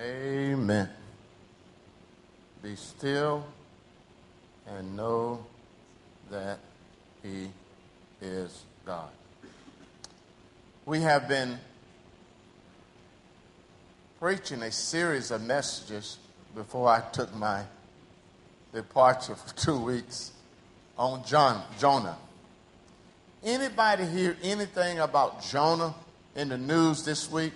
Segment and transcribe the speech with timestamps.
[0.00, 0.88] Amen.
[2.62, 3.44] Be still
[4.66, 5.44] and know
[6.30, 6.58] that
[7.22, 7.50] He
[8.22, 9.10] is God.
[10.86, 11.58] We have been
[14.18, 16.16] preaching a series of messages
[16.54, 17.64] before I took my
[18.72, 20.32] departure for two weeks
[20.96, 22.16] on John, Jonah.
[23.44, 25.94] Anybody hear anything about Jonah
[26.34, 27.52] in the news this week?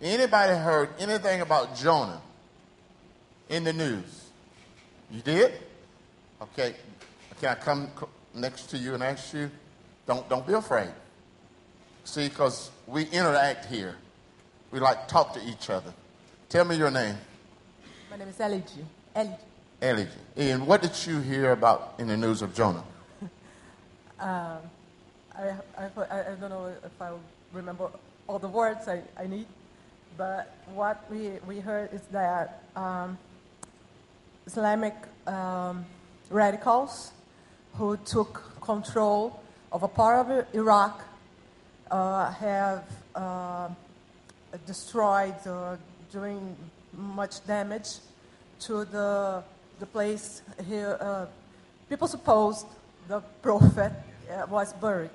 [0.00, 2.20] Anybody heard anything about Jonah
[3.48, 4.30] in the news?
[5.10, 5.52] You did?
[6.42, 6.74] Okay.
[7.40, 7.88] Can I come
[8.34, 9.50] next to you and ask you?
[10.06, 10.90] Don't, don't be afraid.
[12.04, 13.96] See, because we interact here.
[14.70, 15.92] We like talk to each other.
[16.48, 17.16] Tell me your name.
[18.10, 18.84] My name is Eligi.
[19.14, 19.38] Eligi.
[19.80, 20.08] Eligi.
[20.36, 22.84] And what did you hear about in the news of Jonah?
[24.18, 24.60] Um,
[25.36, 27.10] I, I, I don't know if I
[27.52, 27.90] remember
[28.26, 29.44] all the words I, I need,
[30.16, 33.18] but what we, we heard is that um,
[34.46, 34.94] Islamic
[35.26, 35.84] um,
[36.30, 37.12] radicals
[37.74, 39.40] who took control
[39.72, 41.04] of a part of Iraq
[41.90, 43.68] uh, have uh,
[44.66, 45.78] destroyed or
[46.10, 46.56] doing
[46.92, 47.98] much damage
[48.60, 49.42] to the,
[49.78, 50.96] the place here.
[51.00, 51.26] Uh,
[51.88, 52.66] people supposed
[53.08, 53.92] the prophet
[54.30, 55.10] uh, was buried.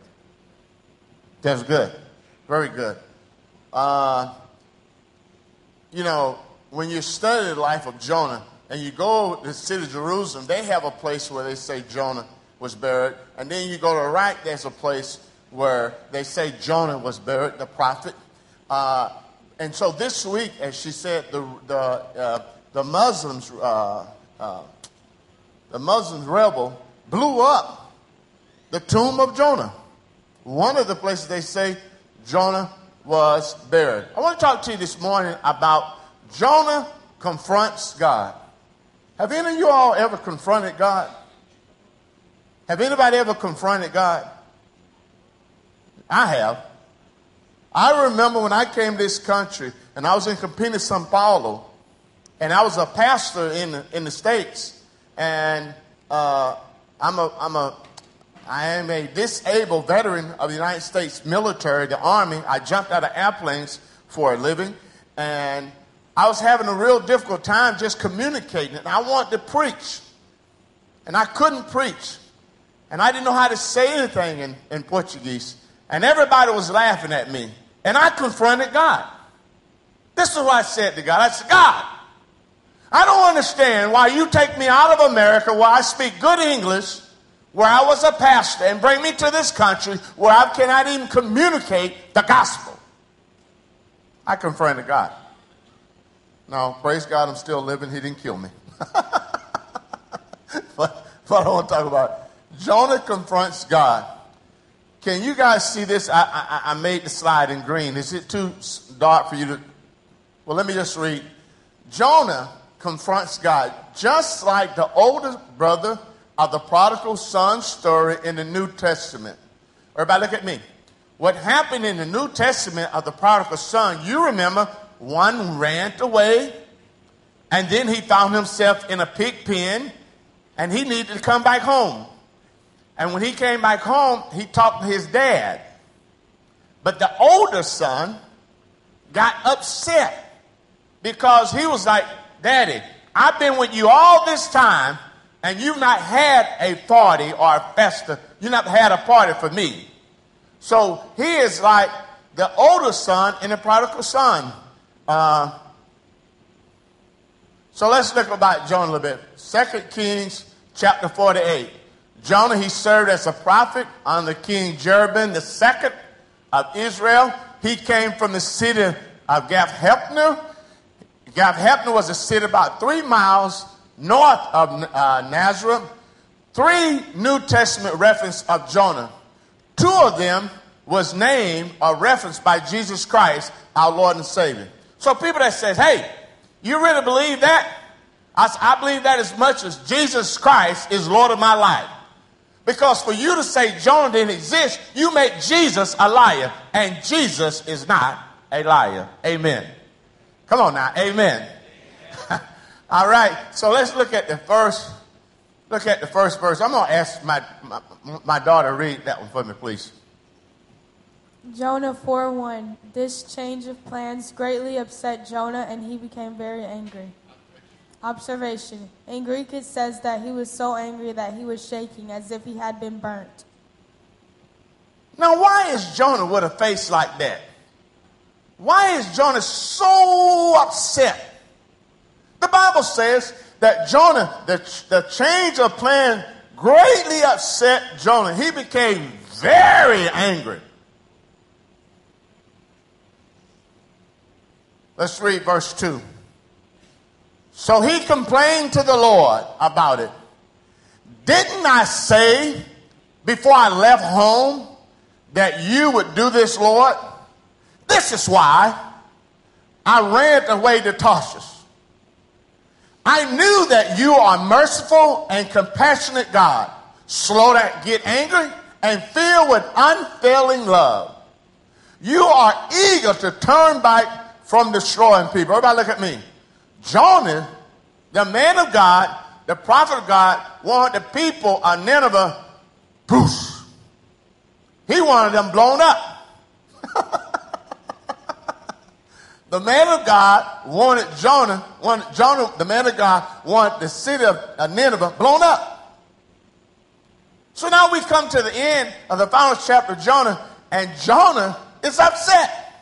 [1.41, 1.91] That's good.
[2.47, 2.97] Very good.
[3.73, 4.33] Uh,
[5.91, 6.39] you know,
[6.69, 10.45] when you study the life of Jonah and you go to the city of Jerusalem,
[10.47, 12.25] they have a place where they say Jonah
[12.59, 13.15] was buried.
[13.37, 15.19] And then you go to Iraq, there's a place
[15.49, 18.15] where they say Jonah was buried, the prophet.
[18.69, 19.09] Uh,
[19.59, 24.07] and so this week, as she said, the, the, uh, the Muslims, uh,
[24.39, 24.61] uh
[25.71, 27.93] the Muslims rebel blew up
[28.71, 29.73] the tomb of Jonah.
[30.43, 31.77] One of the places they say
[32.25, 32.71] Jonah
[33.05, 34.05] was buried.
[34.15, 35.97] I want to talk to you this morning about
[36.33, 36.87] Jonah
[37.19, 38.35] confronts God.
[39.17, 41.09] Have any of you all ever confronted God?
[42.67, 44.29] Have anybody ever confronted God?
[46.09, 46.65] I have.
[47.73, 51.65] I remember when I came to this country and I was in Campinas, Sao Paulo,
[52.39, 54.81] and I was a pastor in the, in the States,
[55.15, 55.73] and
[56.09, 56.55] uh,
[56.99, 57.77] I'm a, I'm a
[58.47, 62.37] I am a disabled veteran of the United States military, the Army.
[62.47, 64.75] I jumped out of airplanes for a living,
[65.17, 65.71] and
[66.17, 68.77] I was having a real difficult time just communicating.
[68.77, 69.99] And I wanted to preach,
[71.05, 72.17] and I couldn't preach.
[72.89, 75.55] And I didn't know how to say anything in, in Portuguese.
[75.89, 77.49] And everybody was laughing at me.
[77.83, 79.07] And I confronted God.
[80.15, 81.21] This is what I said to God.
[81.21, 81.85] I said, God,
[82.91, 87.00] I don't understand why you take me out of America where I speak good English
[87.53, 91.07] where I was a pastor and bring me to this country where I cannot even
[91.07, 92.77] communicate the gospel.
[94.25, 95.11] I confronted God.
[96.47, 97.89] No, praise God, I'm still living.
[97.89, 98.49] He didn't kill me.
[100.77, 102.17] but, but I want to talk about it.
[102.59, 104.05] Jonah confronts God.
[105.01, 106.09] Can you guys see this?
[106.09, 107.97] I, I, I made the slide in green.
[107.97, 108.51] Is it too
[108.99, 109.59] dark for you to?
[110.45, 111.23] Well, let me just read.
[111.89, 115.99] Jonah confronts God just like the older brother
[116.41, 119.37] of the prodigal son story in the New Testament.
[119.95, 120.59] Everybody, look at me.
[121.17, 124.65] What happened in the New Testament of the prodigal son, you remember,
[124.97, 126.51] one ran away,
[127.51, 129.91] and then he found himself in a pig pen,
[130.57, 132.07] and he needed to come back home.
[132.97, 135.61] And when he came back home, he talked to his dad.
[136.83, 138.17] But the older son
[139.13, 140.41] got upset
[141.03, 142.05] because he was like,
[142.41, 142.81] Daddy,
[143.13, 144.97] I've been with you all this time
[145.43, 149.49] and you've not had a party or a festa, you've not had a party for
[149.49, 149.87] me.
[150.59, 151.89] So he is like
[152.35, 154.53] the older son and the prodigal son.
[155.07, 155.57] Uh,
[157.71, 159.19] so let's look about Jonah a little bit.
[159.35, 161.69] Second Kings chapter 48.
[162.23, 165.93] Jonah, he served as a prophet under King Jeroboam the second
[166.53, 167.33] of Israel.
[167.63, 168.95] He came from the city
[169.27, 170.39] of Gath Hepher.
[171.33, 173.65] Gath Hepher was a city about three miles
[174.01, 175.83] north of uh, Nazareth,
[176.53, 179.11] three New Testament references of Jonah.
[179.77, 180.49] Two of them
[180.85, 184.67] was named or referenced by Jesus Christ, our Lord and Savior.
[184.97, 186.09] So people that says, hey,
[186.61, 187.77] you really believe that?
[188.35, 191.89] I, I believe that as much as Jesus Christ is Lord of my life.
[192.65, 197.67] Because for you to say Jonah didn't exist, you make Jesus a liar, and Jesus
[197.67, 199.09] is not a liar.
[199.25, 199.65] Amen.
[200.47, 201.47] Come on now, amen.
[202.91, 204.91] All right, so let's look at the first.
[205.69, 206.59] Look at the first verse.
[206.59, 207.81] I'm going to ask my, my,
[208.25, 209.93] my daughter read that one for me, please.
[211.57, 217.13] Jonah 4:1 This change of plans greatly upset Jonah and he became very angry.
[218.03, 218.89] Observation.
[219.07, 222.43] In Greek it says that he was so angry that he was shaking as if
[222.43, 223.45] he had been burnt.
[225.17, 227.41] Now, why is Jonah with a face like that?
[228.57, 231.30] Why is Jonah so upset?
[232.41, 234.57] The Bible says that Jonah, the,
[234.89, 236.25] the change of plan
[236.57, 238.35] greatly upset Jonah.
[238.35, 239.11] He became
[239.41, 240.59] very angry.
[244.97, 246.01] Let's read verse 2.
[247.51, 250.11] So he complained to the Lord about it.
[251.25, 252.61] Didn't I say
[253.25, 254.67] before I left home
[255.33, 256.95] that you would do this, Lord?
[257.87, 258.93] This is why
[259.85, 261.50] I ran away to Tarshish.
[263.05, 266.71] I knew that you are merciful and compassionate God,
[267.07, 268.51] slow to get angry
[268.83, 271.15] and filled with unfailing love.
[272.01, 275.55] You are eager to turn back from destroying people.
[275.55, 276.19] Everybody look at me.
[276.83, 277.47] Jonah,
[278.11, 282.45] the man of God, the prophet of God, wanted the people of Nineveh,
[283.07, 283.65] poof.
[284.87, 287.27] He wanted them blown up.
[289.51, 294.23] the man of God wanted Jonah, wanted Jonah, the man of God wanted the city
[294.23, 294.37] of
[294.71, 295.99] Nineveh blown up.
[297.53, 301.59] So now we come to the end of the final chapter of Jonah, and Jonah
[301.83, 302.73] is upset.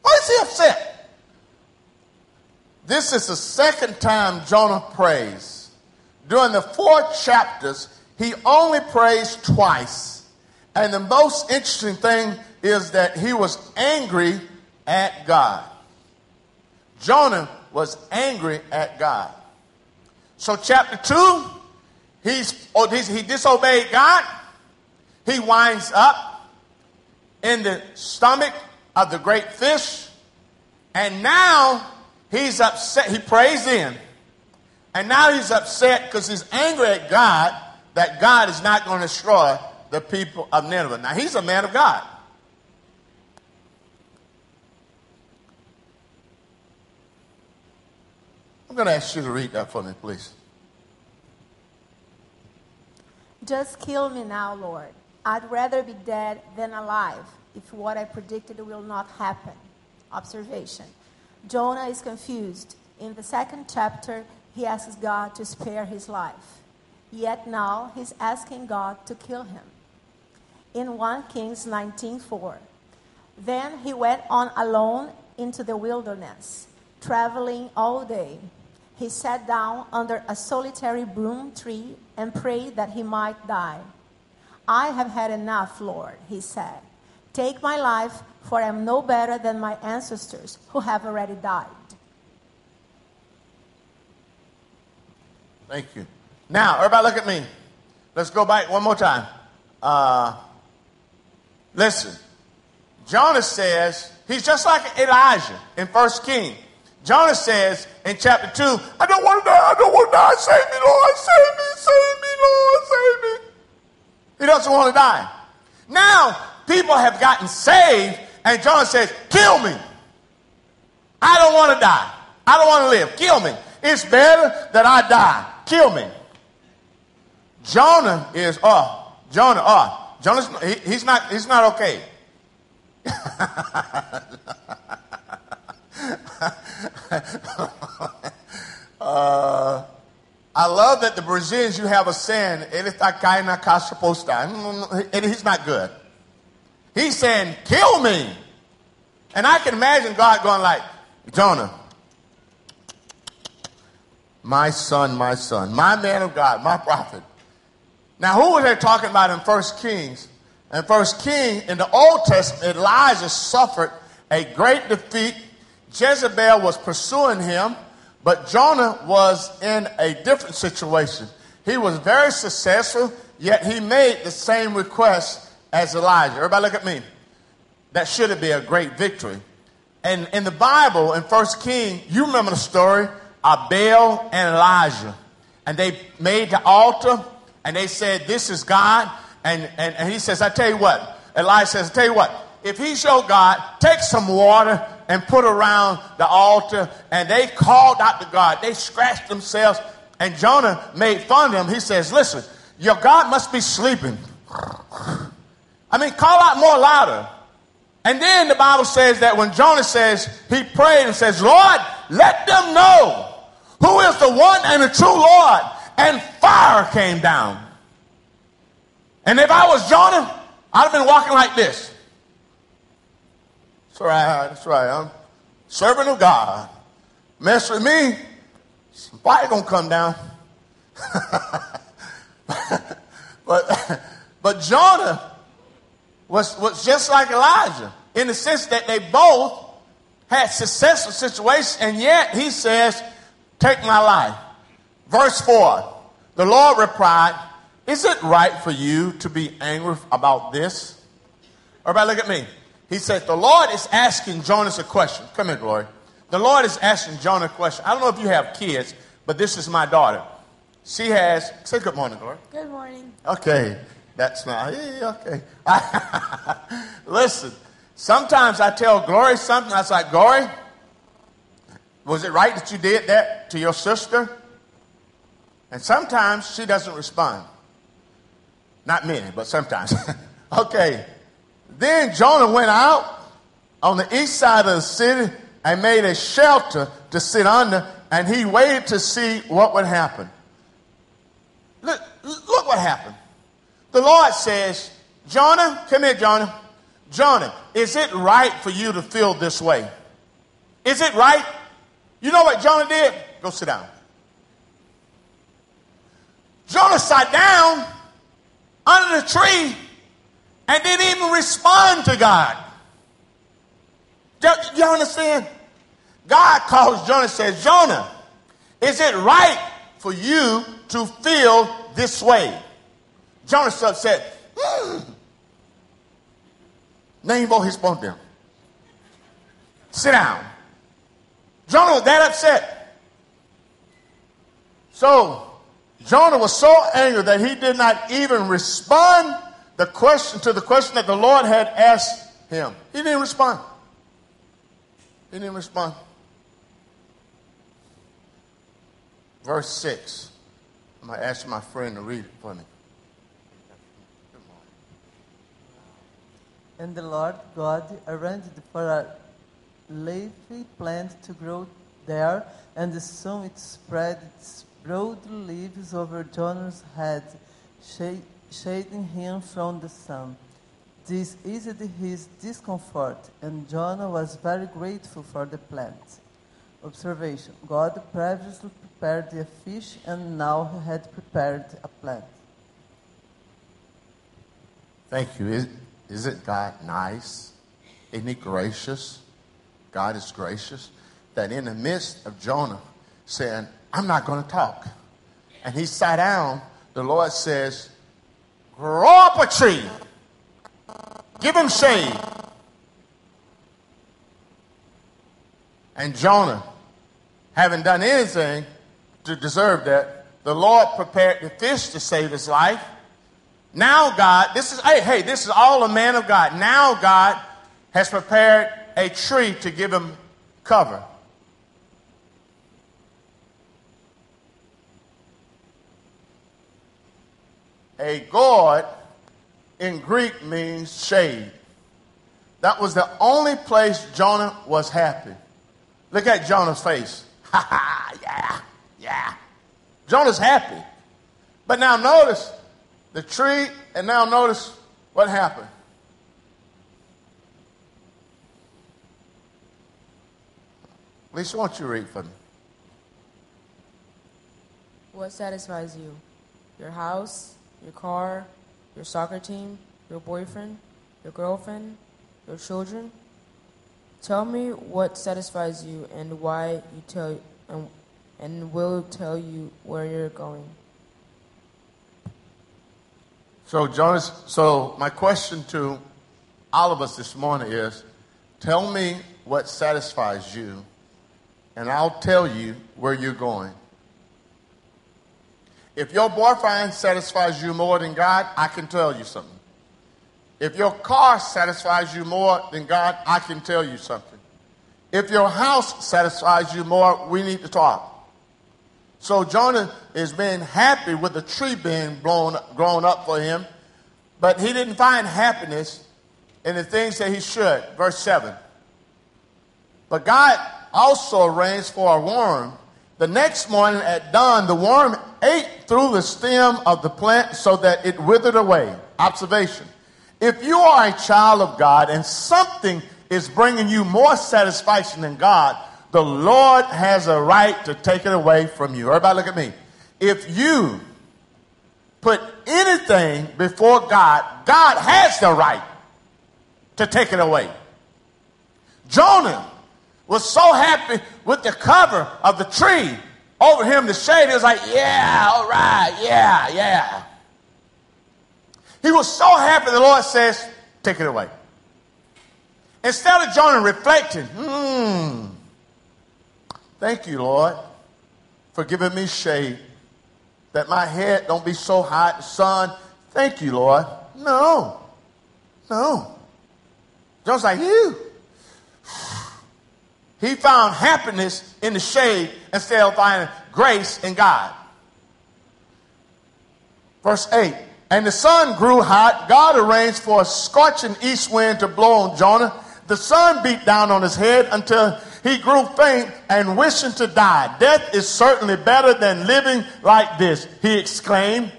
[0.00, 1.10] Why is he upset?
[2.86, 5.70] This is the second time Jonah prays.
[6.28, 10.24] During the four chapters, he only prays twice.
[10.76, 14.40] And the most interesting thing is that he was angry
[14.88, 15.64] at God.
[17.00, 19.30] Jonah was angry at God.
[20.38, 21.44] So, chapter 2,
[22.24, 24.24] he's, oh, he disobeyed God.
[25.26, 26.48] He winds up
[27.42, 28.54] in the stomach
[28.96, 30.08] of the great fish.
[30.94, 31.86] And now
[32.30, 33.10] he's upset.
[33.10, 33.94] He prays in.
[34.94, 37.54] And now he's upset because he's angry at God
[37.94, 39.58] that God is not going to destroy
[39.90, 40.98] the people of Nineveh.
[40.98, 42.02] Now he's a man of God.
[48.78, 50.32] Going to ask you to read that for me, please.
[53.44, 54.94] Just kill me now, Lord.
[55.26, 57.26] I'd rather be dead than alive
[57.56, 59.54] if what I predicted will not happen.
[60.12, 60.86] Observation
[61.48, 62.76] Jonah is confused.
[63.00, 66.62] In the second chapter, he asks God to spare his life.
[67.10, 69.66] Yet now he's asking God to kill him.
[70.72, 72.58] In 1 Kings 19:4.
[73.36, 76.68] Then he went on alone into the wilderness,
[77.00, 78.38] traveling all day.
[78.98, 83.80] He sat down under a solitary broom tree and prayed that he might die.
[84.66, 86.80] I have had enough, Lord, he said.
[87.32, 91.66] Take my life, for I am no better than my ancestors who have already died.
[95.68, 96.06] Thank you.
[96.48, 97.46] Now, everybody look at me.
[98.14, 99.26] Let's go back one more time.
[99.80, 100.36] Uh,
[101.74, 102.18] listen.
[103.06, 106.56] Jonah says, he's just like Elijah in First King.
[107.08, 108.62] Jonah says in chapter 2,
[109.00, 111.64] I don't want to die, I don't want to die, save me, Lord, save me,
[111.76, 113.34] save me, Lord, save me.
[114.40, 115.26] He doesn't want to die.
[115.88, 119.74] Now, people have gotten saved, and John says, Kill me.
[121.22, 122.12] I don't want to die.
[122.46, 123.16] I don't want to live.
[123.16, 123.54] Kill me.
[123.82, 125.50] It's better that I die.
[125.64, 126.06] Kill me.
[127.64, 132.02] Jonah is, oh, Jonah, oh, Jonah's, he, he's not, he's not okay.
[139.00, 139.84] uh,
[140.54, 145.02] I love that the Brazilians, you have a saying, ele está caindo na caixa postal.
[145.12, 145.90] He's not good.
[146.94, 148.28] He's saying, kill me.
[149.34, 150.82] And I can imagine God going like,
[151.32, 151.72] Jonah,
[154.42, 157.22] my son, my son, my man of God, my prophet.
[158.18, 160.26] Now, who was they talking about in First Kings?
[160.72, 163.92] In First King, in the Old Testament, Elijah suffered
[164.30, 165.34] a great defeat.
[165.92, 167.74] Jezebel was pursuing him,
[168.24, 171.26] but Jonah was in a different situation.
[171.64, 176.36] He was very successful, yet he made the same request as Elijah.
[176.36, 177.00] Everybody look at me.
[177.92, 179.40] That should be a great victory.
[180.04, 183.08] And in the Bible, in First King, you remember the story
[183.44, 185.14] of Baal and Elijah.
[185.66, 187.22] And they made the altar
[187.64, 189.10] and they said, This is God.
[189.44, 192.30] And, and, and he says, I tell you what, Elijah says, I tell you what,
[192.62, 196.88] if he's your God, take some water and put around the altar.
[197.10, 198.58] And they called out to God.
[198.62, 199.80] They scratched themselves.
[200.20, 201.74] And Jonah made fun of them.
[201.74, 202.44] He says, Listen,
[202.78, 204.18] your God must be sleeping.
[205.90, 207.28] I mean, call out more louder.
[208.04, 211.78] And then the Bible says that when Jonah says, he prayed and says, Lord,
[212.10, 213.34] let them know
[213.80, 215.60] who is the one and the true Lord.
[215.96, 217.64] And fire came down.
[219.26, 221.92] And if I was Jonah, I'd have been walking like this.
[223.98, 224.88] That's right, that's right.
[224.88, 225.10] I'm
[225.66, 226.70] servant of God.
[227.40, 228.16] Mess with me,
[229.24, 230.14] fire gonna come down.
[233.44, 234.00] but,
[234.40, 235.32] but Jonah
[236.28, 239.64] was, was just like Elijah in the sense that they both
[240.28, 243.02] had successful situations, and yet he says,
[243.58, 244.38] Take my life.
[245.08, 246.02] Verse 4
[246.36, 247.34] The Lord replied,
[247.88, 251.04] Is it right for you to be angry about this?
[251.84, 252.46] Everybody, look at me.
[252.88, 255.26] He said, The Lord is asking Jonas a question.
[255.34, 255.86] Come here, Glory.
[256.30, 257.84] The Lord is asking Jonah a question.
[257.86, 258.94] I don't know if you have kids,
[259.26, 260.22] but this is my daughter.
[260.84, 262.38] She has, say good morning, Glory.
[262.50, 263.12] Good morning.
[263.26, 263.78] Okay,
[264.16, 265.42] that's my, yeah, okay.
[267.06, 267.52] Listen,
[267.94, 270.46] sometimes I tell Glory something, I was like, Glory,
[272.04, 274.30] was it right that you did that to your sister?
[275.70, 277.46] And sometimes she doesn't respond.
[278.86, 279.92] Not many, but sometimes.
[280.52, 281.04] okay.
[281.76, 283.18] Then Jonah went out
[283.82, 285.32] on the east side of the city
[285.64, 290.28] and made a shelter to sit under, and he waited to see what would happen.
[291.82, 293.14] Look, look what happened.
[293.92, 294.90] The Lord says,
[295.28, 296.60] Jonah, come here, Jonah.
[297.10, 299.88] Jonah, is it right for you to feel this way?
[300.84, 301.44] Is it right?
[302.20, 303.14] You know what Jonah did?
[303.42, 303.86] Go sit down.
[306.68, 307.86] Jonah sat down
[308.86, 309.74] under the tree
[310.68, 312.56] and didn't even respond to God.
[314.40, 315.46] Do you understand?
[316.26, 318.10] God calls Jonah and says, Jonah,
[318.80, 319.58] is it right
[319.98, 322.56] for you to feel this way?
[323.46, 324.98] Jonah said, hmm.
[327.24, 328.14] Nem vou responder.
[329.90, 330.44] Sit down.
[331.66, 332.96] Jonah was that upset.
[334.92, 335.50] So,
[336.04, 339.34] Jonah was so angry that he did not even respond
[339.78, 342.74] the question to the question that the Lord had asked him.
[342.92, 343.60] He didn't respond.
[345.30, 345.94] He didn't respond.
[349.44, 350.32] Verse 6.
[351.00, 352.64] I'm going to ask my friend to read it for me.
[356.80, 359.06] And the Lord God arranged for a
[359.88, 361.68] leafy plant to grow
[362.06, 362.44] there,
[362.74, 367.22] and soon it spread its broad leaves over Jonah's head,
[368.50, 370.36] shading him from the sun.
[371.06, 376.20] This eased his discomfort, and Jonah was very grateful for the plant.
[376.84, 382.24] Observation God previously prepared a fish, and now he had prepared a plant.
[385.10, 385.66] Thank you.
[386.10, 387.52] Isn't God nice?
[388.12, 389.20] Isn't He gracious?
[389.92, 390.90] God is gracious.
[391.34, 392.80] That in the midst of Jonah
[393.24, 394.86] saying, I'm not going to talk,
[395.64, 396.60] and he sat down,
[396.94, 397.90] the Lord says,
[398.78, 399.82] Grow up a tree,
[401.40, 402.16] give him shade.
[405.96, 406.62] And Jonah,
[407.54, 408.64] having done anything
[409.24, 412.80] to deserve that, the Lord prepared the fish to save his life.
[413.74, 416.56] Now, God, this is, hey, hey, this is all a man of God.
[416.56, 417.36] Now, God
[417.90, 420.16] has prepared a tree to give him
[420.62, 421.02] cover.
[427.98, 428.84] A gourd
[429.78, 431.50] in Greek means shade.
[432.60, 435.34] That was the only place Jonah was happy.
[436.10, 437.24] Look at Jonah's face.
[437.50, 438.60] Ha ha, yeah,
[439.00, 439.32] yeah.
[440.06, 440.84] Jonah's happy.
[441.66, 442.52] But now notice,
[443.14, 444.76] the tree, and now notice
[445.14, 445.68] what happened.
[451.32, 452.30] Lisa, why don't you read for me?
[455.12, 456.14] What satisfies you?
[456.78, 458.46] Your house, your car,
[458.96, 459.78] your soccer team,
[460.10, 460.78] your boyfriend,
[461.24, 461.96] your girlfriend,
[462.46, 463.10] your children?
[464.22, 467.88] Tell me what satisfies you and why you tell and,
[468.40, 470.64] and will tell you where you're going.
[473.66, 475.98] So, Jonas, so my question to
[476.72, 478.02] all of us this morning is
[478.60, 480.84] tell me what satisfies you,
[481.76, 483.72] and I'll tell you where you're going.
[485.98, 489.58] If your boyfriend satisfies you more than God, I can tell you something.
[490.60, 494.38] If your car satisfies you more than God, I can tell you something.
[495.10, 498.30] If your house satisfies you more, we need to talk.
[499.18, 503.66] So Jonah is being happy with the tree being blown, grown up for him,
[504.40, 506.06] but he didn't find happiness
[506.64, 507.82] in the things that he should.
[507.96, 508.54] Verse 7.
[510.08, 510.60] But God
[510.92, 512.74] also arranged for a worm.
[513.18, 517.76] The next morning at dawn, the worm ate through the stem of the plant so
[517.78, 518.94] that it withered away.
[519.18, 519.86] Observation.
[520.40, 525.36] If you are a child of God and something is bringing you more satisfaction than
[525.36, 525.76] God,
[526.10, 529.08] the Lord has a right to take it away from you.
[529.08, 529.72] Everybody look at me.
[530.20, 531.00] If you
[532.20, 535.82] put anything before God, God has the right
[536.96, 537.70] to take it away.
[539.08, 539.70] Jonah
[540.26, 543.18] was so happy with the cover of the tree
[543.60, 544.48] over him, the shade.
[544.48, 547.22] He was like, yeah, all right, yeah, yeah.
[549.02, 550.68] He was so happy, the Lord says,
[551.02, 551.48] take it away.
[553.02, 555.46] Instead of Jonah reflecting, hmm,
[556.98, 557.76] thank you, Lord,
[558.72, 559.78] for giving me shade,
[560.72, 562.92] that my head don't be so hot, sun.
[563.30, 564.04] Thank you, Lord.
[564.36, 565.00] No,
[565.88, 566.34] no.
[567.46, 568.27] Jonah's like, you.
[570.40, 574.72] He found happiness in the shade instead of finding grace in God.
[577.22, 577.74] Verse 8
[578.10, 579.46] And the sun grew hot.
[579.48, 582.72] God arranged for a scorching east wind to blow on Jonah.
[583.08, 587.74] The sun beat down on his head until he grew faint and wishing to die.
[587.78, 591.72] Death is certainly better than living like this, he exclaimed.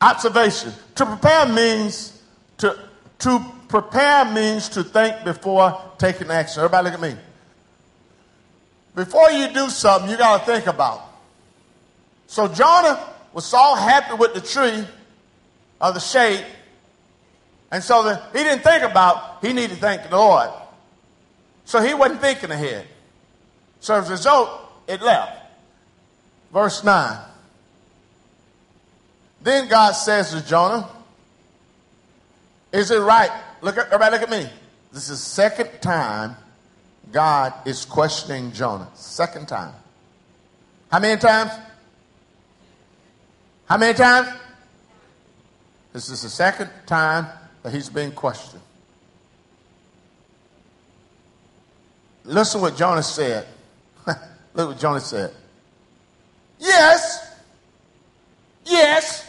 [0.00, 0.72] Observation.
[0.96, 2.20] To prepare means
[2.58, 2.78] to,
[3.20, 6.64] to prepare means to think before taking action.
[6.64, 7.16] Everybody look at me.
[8.94, 11.02] Before you do something, you got to think about.
[12.26, 14.84] So Jonah was so happy with the tree
[15.80, 16.44] of the shade,
[17.70, 20.50] and so the, he didn't think about he needed to thank the Lord.
[21.64, 22.86] So he wasn't thinking ahead.
[23.78, 24.50] So as a result,
[24.88, 25.40] it left.
[26.52, 27.18] Verse 9.
[29.42, 30.88] Then God says to Jonah,
[32.72, 33.30] Is it right?
[33.62, 34.50] Look at everybody look at me.
[34.92, 36.36] This is the second time
[37.12, 38.88] God is questioning Jonah.
[38.94, 39.74] Second time.
[40.90, 41.52] How many times?
[43.66, 44.28] How many times?
[45.92, 47.26] This is the second time
[47.62, 48.62] that he's being questioned.
[52.24, 53.46] Listen what Jonah said.
[54.54, 55.32] Look what Jonah said.
[56.58, 57.34] Yes.
[58.64, 59.26] Yes.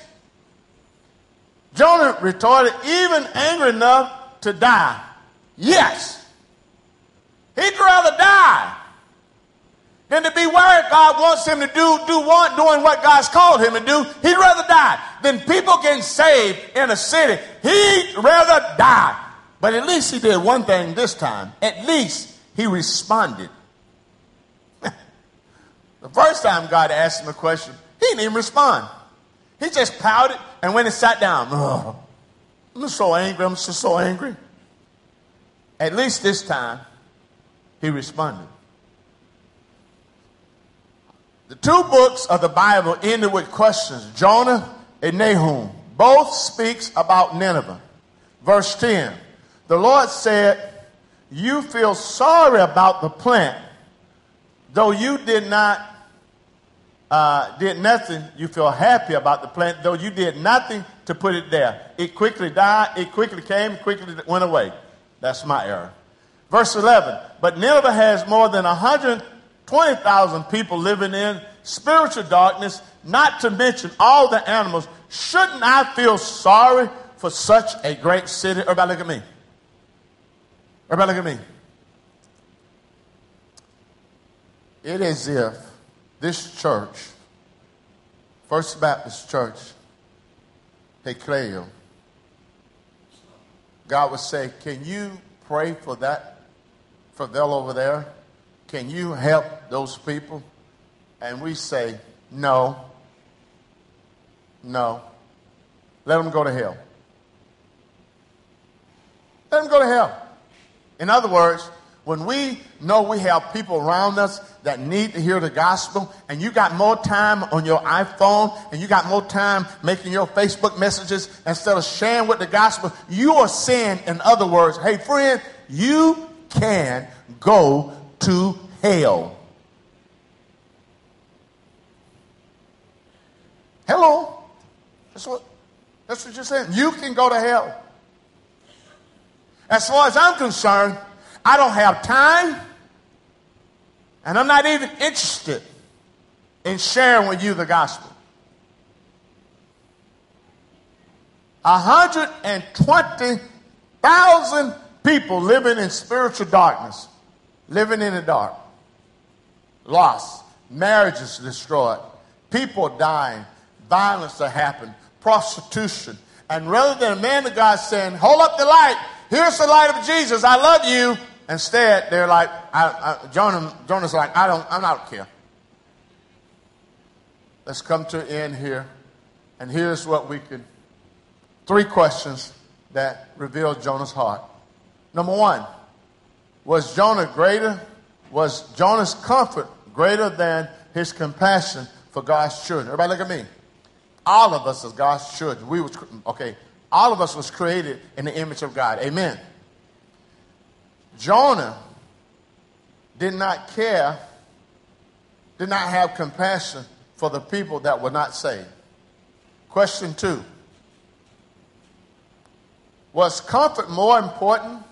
[1.74, 5.02] Jonah retorted, even angry enough to die.
[5.58, 6.21] Yes.
[7.56, 8.78] He'd rather die
[10.10, 13.62] than to be where God wants him to do, do what, doing what God's called
[13.62, 14.04] him to do.
[14.22, 17.42] He'd rather die than people getting saved in a city.
[17.64, 19.28] He'd rather die.
[19.62, 21.54] But at least he did one thing this time.
[21.62, 23.50] At least he responded.
[24.82, 28.90] the first time God asked him a question, he didn't even respond.
[29.62, 31.48] He just pouted and went and sat down.
[32.76, 33.46] I'm so angry.
[33.46, 34.36] I'm just so angry.
[35.80, 36.80] At least this time,
[37.82, 38.48] he responded.
[41.50, 45.70] The two books of the Bible ended with questions Jonah and Nahum.
[45.98, 47.82] Both speaks about Nineveh.
[48.44, 49.13] Verse 10
[49.67, 50.86] The Lord said,
[51.30, 53.62] You feel sorry about the plant,
[54.74, 55.88] though you did not.
[57.10, 61.36] Uh, did nothing, you feel happy about the plant, though you did nothing to put
[61.36, 61.91] it there.
[61.98, 64.72] It quickly died, it quickly came, quickly went away.
[65.20, 65.91] That's my error.
[66.52, 73.50] Verse 11, but Nineveh has more than 120,000 people living in spiritual darkness, not to
[73.50, 74.86] mention all the animals.
[75.10, 78.60] Shouldn't I feel sorry for such a great city?
[78.60, 79.22] Everybody look at me.
[80.90, 81.44] Everybody look at me.
[84.84, 85.56] It is if
[86.20, 86.98] this church,
[88.50, 89.58] First Baptist Church,
[91.06, 91.66] Recreio,
[93.88, 95.12] God would say, Can you
[95.46, 96.41] pray for that
[97.17, 98.06] Favela over there?
[98.67, 100.43] Can you help those people?
[101.19, 102.00] And we say,
[102.32, 102.78] no,
[104.63, 105.02] no.
[106.06, 106.78] Let them go to hell.
[109.52, 110.28] Let them go to hell.
[111.00, 111.69] In other words,
[112.04, 116.41] when we know we have people around us that need to hear the gospel, and
[116.41, 120.80] you got more time on your iPhone, and you got more time making your Facebook
[120.80, 125.41] messages instead of sharing with the gospel, you are saying, in other words, hey, friend,
[125.69, 126.28] you
[126.60, 127.08] can
[127.40, 129.38] go to hell.
[133.88, 134.44] Hello?
[135.14, 135.44] That's what,
[136.08, 136.68] that's what you're saying.
[136.72, 137.84] You can go to hell.
[139.70, 140.98] As far as I'm concerned,
[141.44, 142.60] I don't have time,
[144.26, 145.62] and I'm not even interested
[146.64, 148.10] in sharing with you the gospel.
[151.64, 153.42] 120
[154.02, 157.08] thousand people living in spiritual darkness,
[157.70, 158.54] living in the dark,
[159.86, 162.00] lost, marriages destroyed,
[162.50, 163.46] people dying,
[163.90, 166.18] violence that happened, prostitution.
[166.50, 168.98] And rather than a man of God saying, Hold up the light,
[169.30, 171.24] here's the light of Jesus, I love you.
[171.50, 175.28] Instead, they're like, I, I, Jonah, Jonah's like, I don't, I'm not care.
[177.66, 178.88] Let's come to an end here.
[179.60, 180.64] And here's what we could
[181.66, 182.54] three questions
[182.94, 184.42] that reveal Jonah's heart.
[185.13, 185.65] Number one,
[186.63, 187.80] was Jonah greater?
[188.32, 192.88] Was Jonah's comfort greater than his compassion for God's children?
[192.88, 193.45] Everybody look at me.
[194.26, 195.67] All of us as God's children.
[195.67, 196.56] We was mm, okay.
[196.91, 199.00] All of us was created in the image of God.
[199.00, 199.39] Amen.
[201.17, 201.78] Jonah
[203.17, 204.19] did not care,
[205.58, 206.84] did not have compassion
[207.15, 208.67] for the people that were not saved.
[209.69, 210.43] Question two
[213.13, 214.84] Was comfort more important?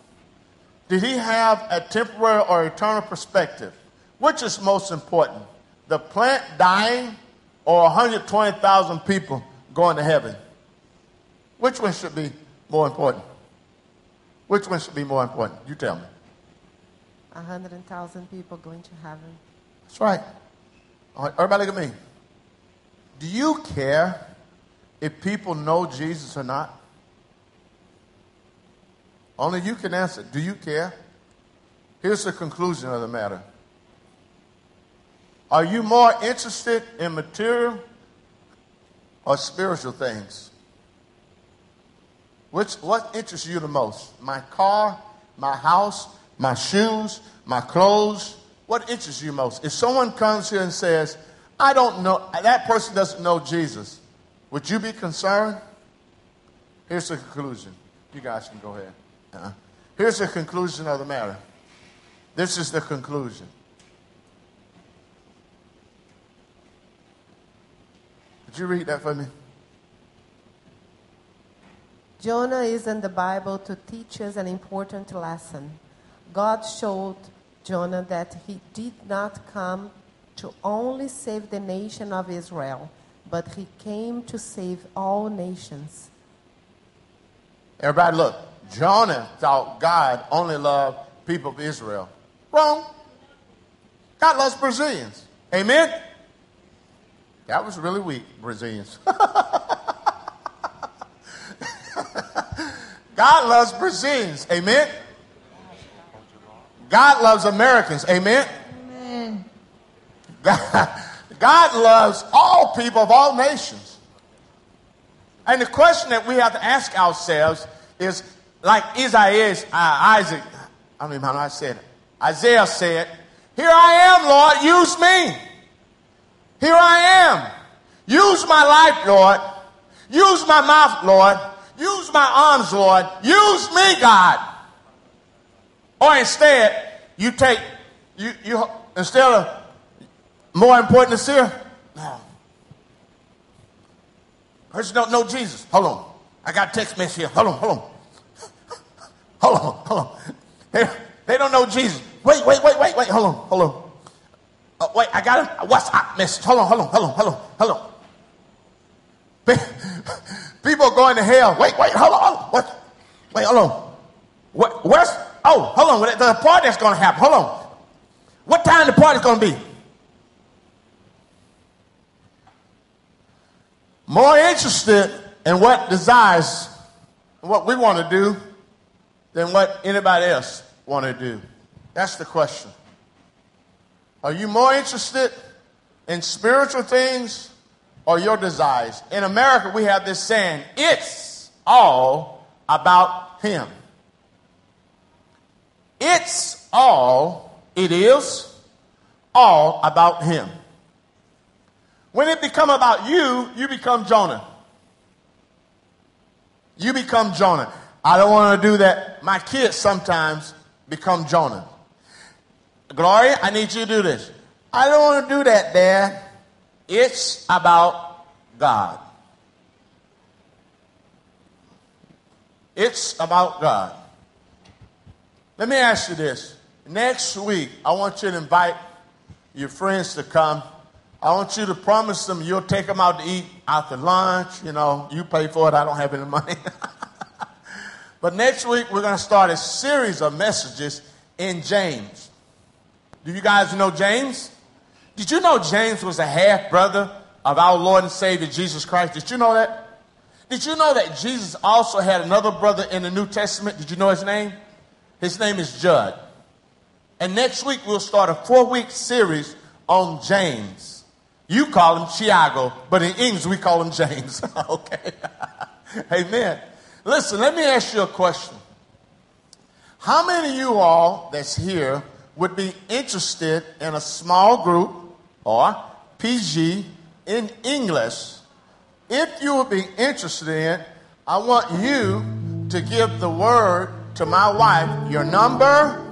[0.90, 3.74] Did he have a temporary or eternal perspective?
[4.18, 5.44] Which is most important?
[5.88, 7.16] The plant dying
[7.64, 10.36] or 120,000 people going to heaven?
[11.60, 12.32] Which one should be
[12.70, 13.24] more important?
[14.48, 15.60] Which one should be more important?
[15.68, 16.02] You tell me.
[17.34, 19.38] 100,000 people going to heaven.
[19.84, 20.22] That's right.
[21.16, 21.34] All right.
[21.34, 21.96] Everybody look at me.
[23.20, 24.26] Do you care
[25.00, 26.79] if people know Jesus or not?
[29.40, 30.22] Only you can answer.
[30.22, 30.94] Do you care?
[32.02, 33.42] Here's the conclusion of the matter.
[35.50, 37.80] Are you more interested in material
[39.24, 40.52] or spiritual things?
[42.52, 44.22] Which what interests you the most?
[44.22, 45.00] My car,
[45.38, 48.36] my house, my shoes, my clothes?
[48.68, 49.64] What interests you most?
[49.64, 51.18] If someone comes here and says,
[51.58, 54.02] I don't know, that person doesn't know Jesus,
[54.52, 55.58] would you be concerned?
[56.90, 57.74] Here's the conclusion.
[58.14, 58.94] You guys can go ahead.
[59.34, 59.52] Uh-uh.
[59.98, 61.38] Here's the conclusion of the matter.
[62.36, 63.48] This is the conclusion.
[68.46, 69.26] Could you read that for me?
[72.22, 75.80] Jonah is in the Bible to teach us an important lesson.
[76.34, 77.16] God showed
[77.64, 79.92] Jonah that he did not come
[80.38, 82.90] to only save the nation of Israel,
[83.30, 86.10] but he came to save all nations.
[87.80, 88.49] Everybody, look.
[88.72, 92.10] Jonah thought God only loved people of Israel.
[92.52, 92.86] Wrong.
[94.20, 95.26] God loves Brazilians.
[95.54, 96.02] Amen?
[97.48, 99.00] That was really weak, Brazilians.
[103.16, 104.48] God loves Brazilians.
[104.52, 104.88] Amen?
[106.90, 108.06] God loves Americans.
[108.08, 108.48] Amen?
[108.94, 109.46] Amen.
[110.44, 110.90] God,
[111.40, 113.98] God loves all people of all nations.
[115.46, 117.68] And the question that we have to ask ourselves
[118.00, 118.24] is
[118.62, 120.44] like Isaiah, uh, Isaac,
[121.00, 121.84] I know how I said it.
[122.22, 123.08] Isaiah said,
[123.56, 125.38] Here I am, Lord, use me.
[126.60, 127.52] Here I am.
[128.06, 129.40] Use my life, Lord.
[130.10, 131.38] Use my mouth, Lord.
[131.78, 133.06] Use my arms, Lord.
[133.24, 134.46] Use me, God.
[136.02, 137.60] Or instead, you take,
[138.18, 138.64] you, you
[138.98, 139.64] instead of
[140.54, 141.52] more important here,
[141.96, 142.22] no.
[144.70, 145.66] Person don't know Jesus.
[145.72, 146.12] Hold on.
[146.46, 147.28] I got text message here.
[147.30, 147.92] Hold on, hold on.
[149.42, 150.18] Hold on, hold on.
[150.72, 150.90] They,
[151.26, 152.02] they don't know Jesus.
[152.24, 153.08] Wait, wait, wait, wait, wait.
[153.08, 153.92] Hold on, hold on.
[154.82, 156.44] Oh, wait, I got a WhatsApp message.
[156.46, 157.90] Hold on, hold on, hold on, hold on, hold on.
[160.64, 161.58] People are going to hell.
[161.60, 162.20] Wait, wait, hold on.
[162.20, 162.44] Hold on.
[162.52, 162.84] What?
[163.34, 163.96] Wait, hold on.
[164.54, 165.10] What, where's,
[165.46, 166.20] oh, hold on.
[166.20, 167.20] The party that's going to happen.
[167.22, 167.68] Hold on.
[168.46, 169.58] What time the party's going to be?
[174.08, 175.12] More interested
[175.46, 176.68] in what desires,
[177.42, 178.36] what we want to do,
[179.40, 181.42] than what anybody else want to do.
[181.94, 182.70] That's the question.
[184.22, 185.32] Are you more interested
[186.10, 187.50] in spiritual things
[188.06, 189.02] or your desires?
[189.14, 193.66] In America, we have this saying, it's all about Him.
[196.02, 198.54] It's all, it is
[199.34, 200.50] all about Him.
[202.12, 204.46] When it become about you, you become Jonah.
[206.76, 207.72] You become Jonah.
[208.04, 209.24] I don't want to do that.
[209.24, 210.54] My kids sometimes
[210.88, 211.68] become Jonah.
[212.90, 214.32] Gloria, I need you to do this.
[214.72, 216.22] I don't want to do that, Dad.
[216.88, 218.26] It's about
[218.58, 219.00] God.
[222.76, 223.96] It's about God.
[225.58, 226.56] Let me ask you this.
[226.88, 228.76] Next week, I want you to invite
[229.54, 230.64] your friends to come.
[231.22, 233.46] I want you to promise them you'll take them out to eat
[233.90, 234.64] to lunch.
[234.64, 235.74] You know, you pay for it.
[235.74, 236.56] I don't have any money.
[238.22, 241.02] But next week, we're going to start a series of messages
[241.38, 242.30] in James.
[243.24, 244.52] Do you guys know James?
[245.16, 247.12] Did you know James was a half brother
[247.46, 249.14] of our Lord and Savior Jesus Christ?
[249.14, 250.02] Did you know that?
[250.50, 253.78] Did you know that Jesus also had another brother in the New Testament?
[253.78, 254.52] Did you know his name?
[255.22, 256.14] His name is Jude.
[257.20, 259.56] And next week, we'll start a four week series
[259.88, 261.04] on James.
[261.48, 264.42] You call him Tiago, but in English, we call him James.
[264.70, 265.12] okay.
[266.12, 266.62] Amen.
[267.06, 268.58] Listen, let me ask you a question.
[270.00, 272.04] How many of you all that's here
[272.36, 274.92] would be interested in a small group
[275.44, 275.76] or
[276.18, 276.86] PG
[277.26, 278.36] in English?
[279.10, 280.82] If you would be interested in,
[281.28, 282.24] I want you
[282.70, 286.06] to give the word to my wife, your number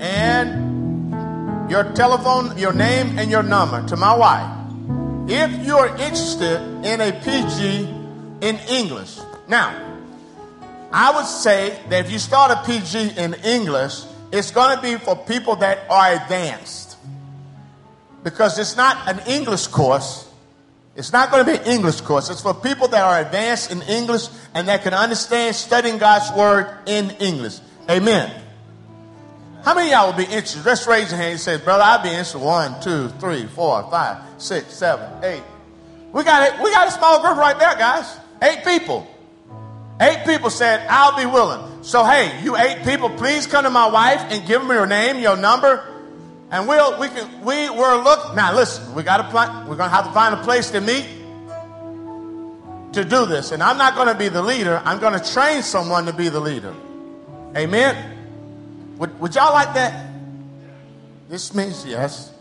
[0.00, 5.30] and your telephone, your name and your number to my wife.
[5.30, 7.88] If you're interested in a PG
[8.42, 9.21] in English.
[9.52, 10.00] Now,
[10.90, 14.96] I would say that if you start a PG in English, it's going to be
[14.96, 16.96] for people that are advanced.
[18.24, 20.26] Because it's not an English course.
[20.96, 22.30] It's not going to be an English course.
[22.30, 26.74] It's for people that are advanced in English and that can understand studying God's word
[26.86, 27.58] in English.
[27.90, 28.32] Amen.
[29.66, 30.64] How many of y'all would be interested?
[30.64, 32.38] Let's raise your hand and say, brother, I'd be interested.
[32.38, 35.42] One, two, three, four, five, six, seven, eight.
[36.10, 36.62] We got it.
[36.62, 38.18] We got a small group right there, guys.
[38.40, 39.11] Eight people.
[40.02, 41.84] Eight people said, I'll be willing.
[41.84, 45.18] So, hey, you eight people, please come to my wife and give me your name,
[45.18, 45.84] your number,
[46.50, 48.34] and we'll, we can, we were look.
[48.34, 50.80] Now, listen, we got to plan, we're going to have to find a place to
[50.80, 51.06] meet
[52.92, 53.52] to do this.
[53.52, 54.82] And I'm not going to be the leader.
[54.84, 56.74] I'm going to train someone to be the leader.
[57.56, 58.18] Amen.
[58.98, 60.10] Would, would y'all like that?
[61.28, 62.32] This means yes.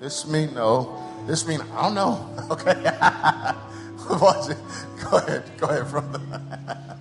[0.00, 1.02] This means no.
[1.26, 2.30] This means I don't know.
[2.50, 2.74] Okay.
[5.10, 5.44] Go ahead.
[5.58, 6.98] Go ahead, brother.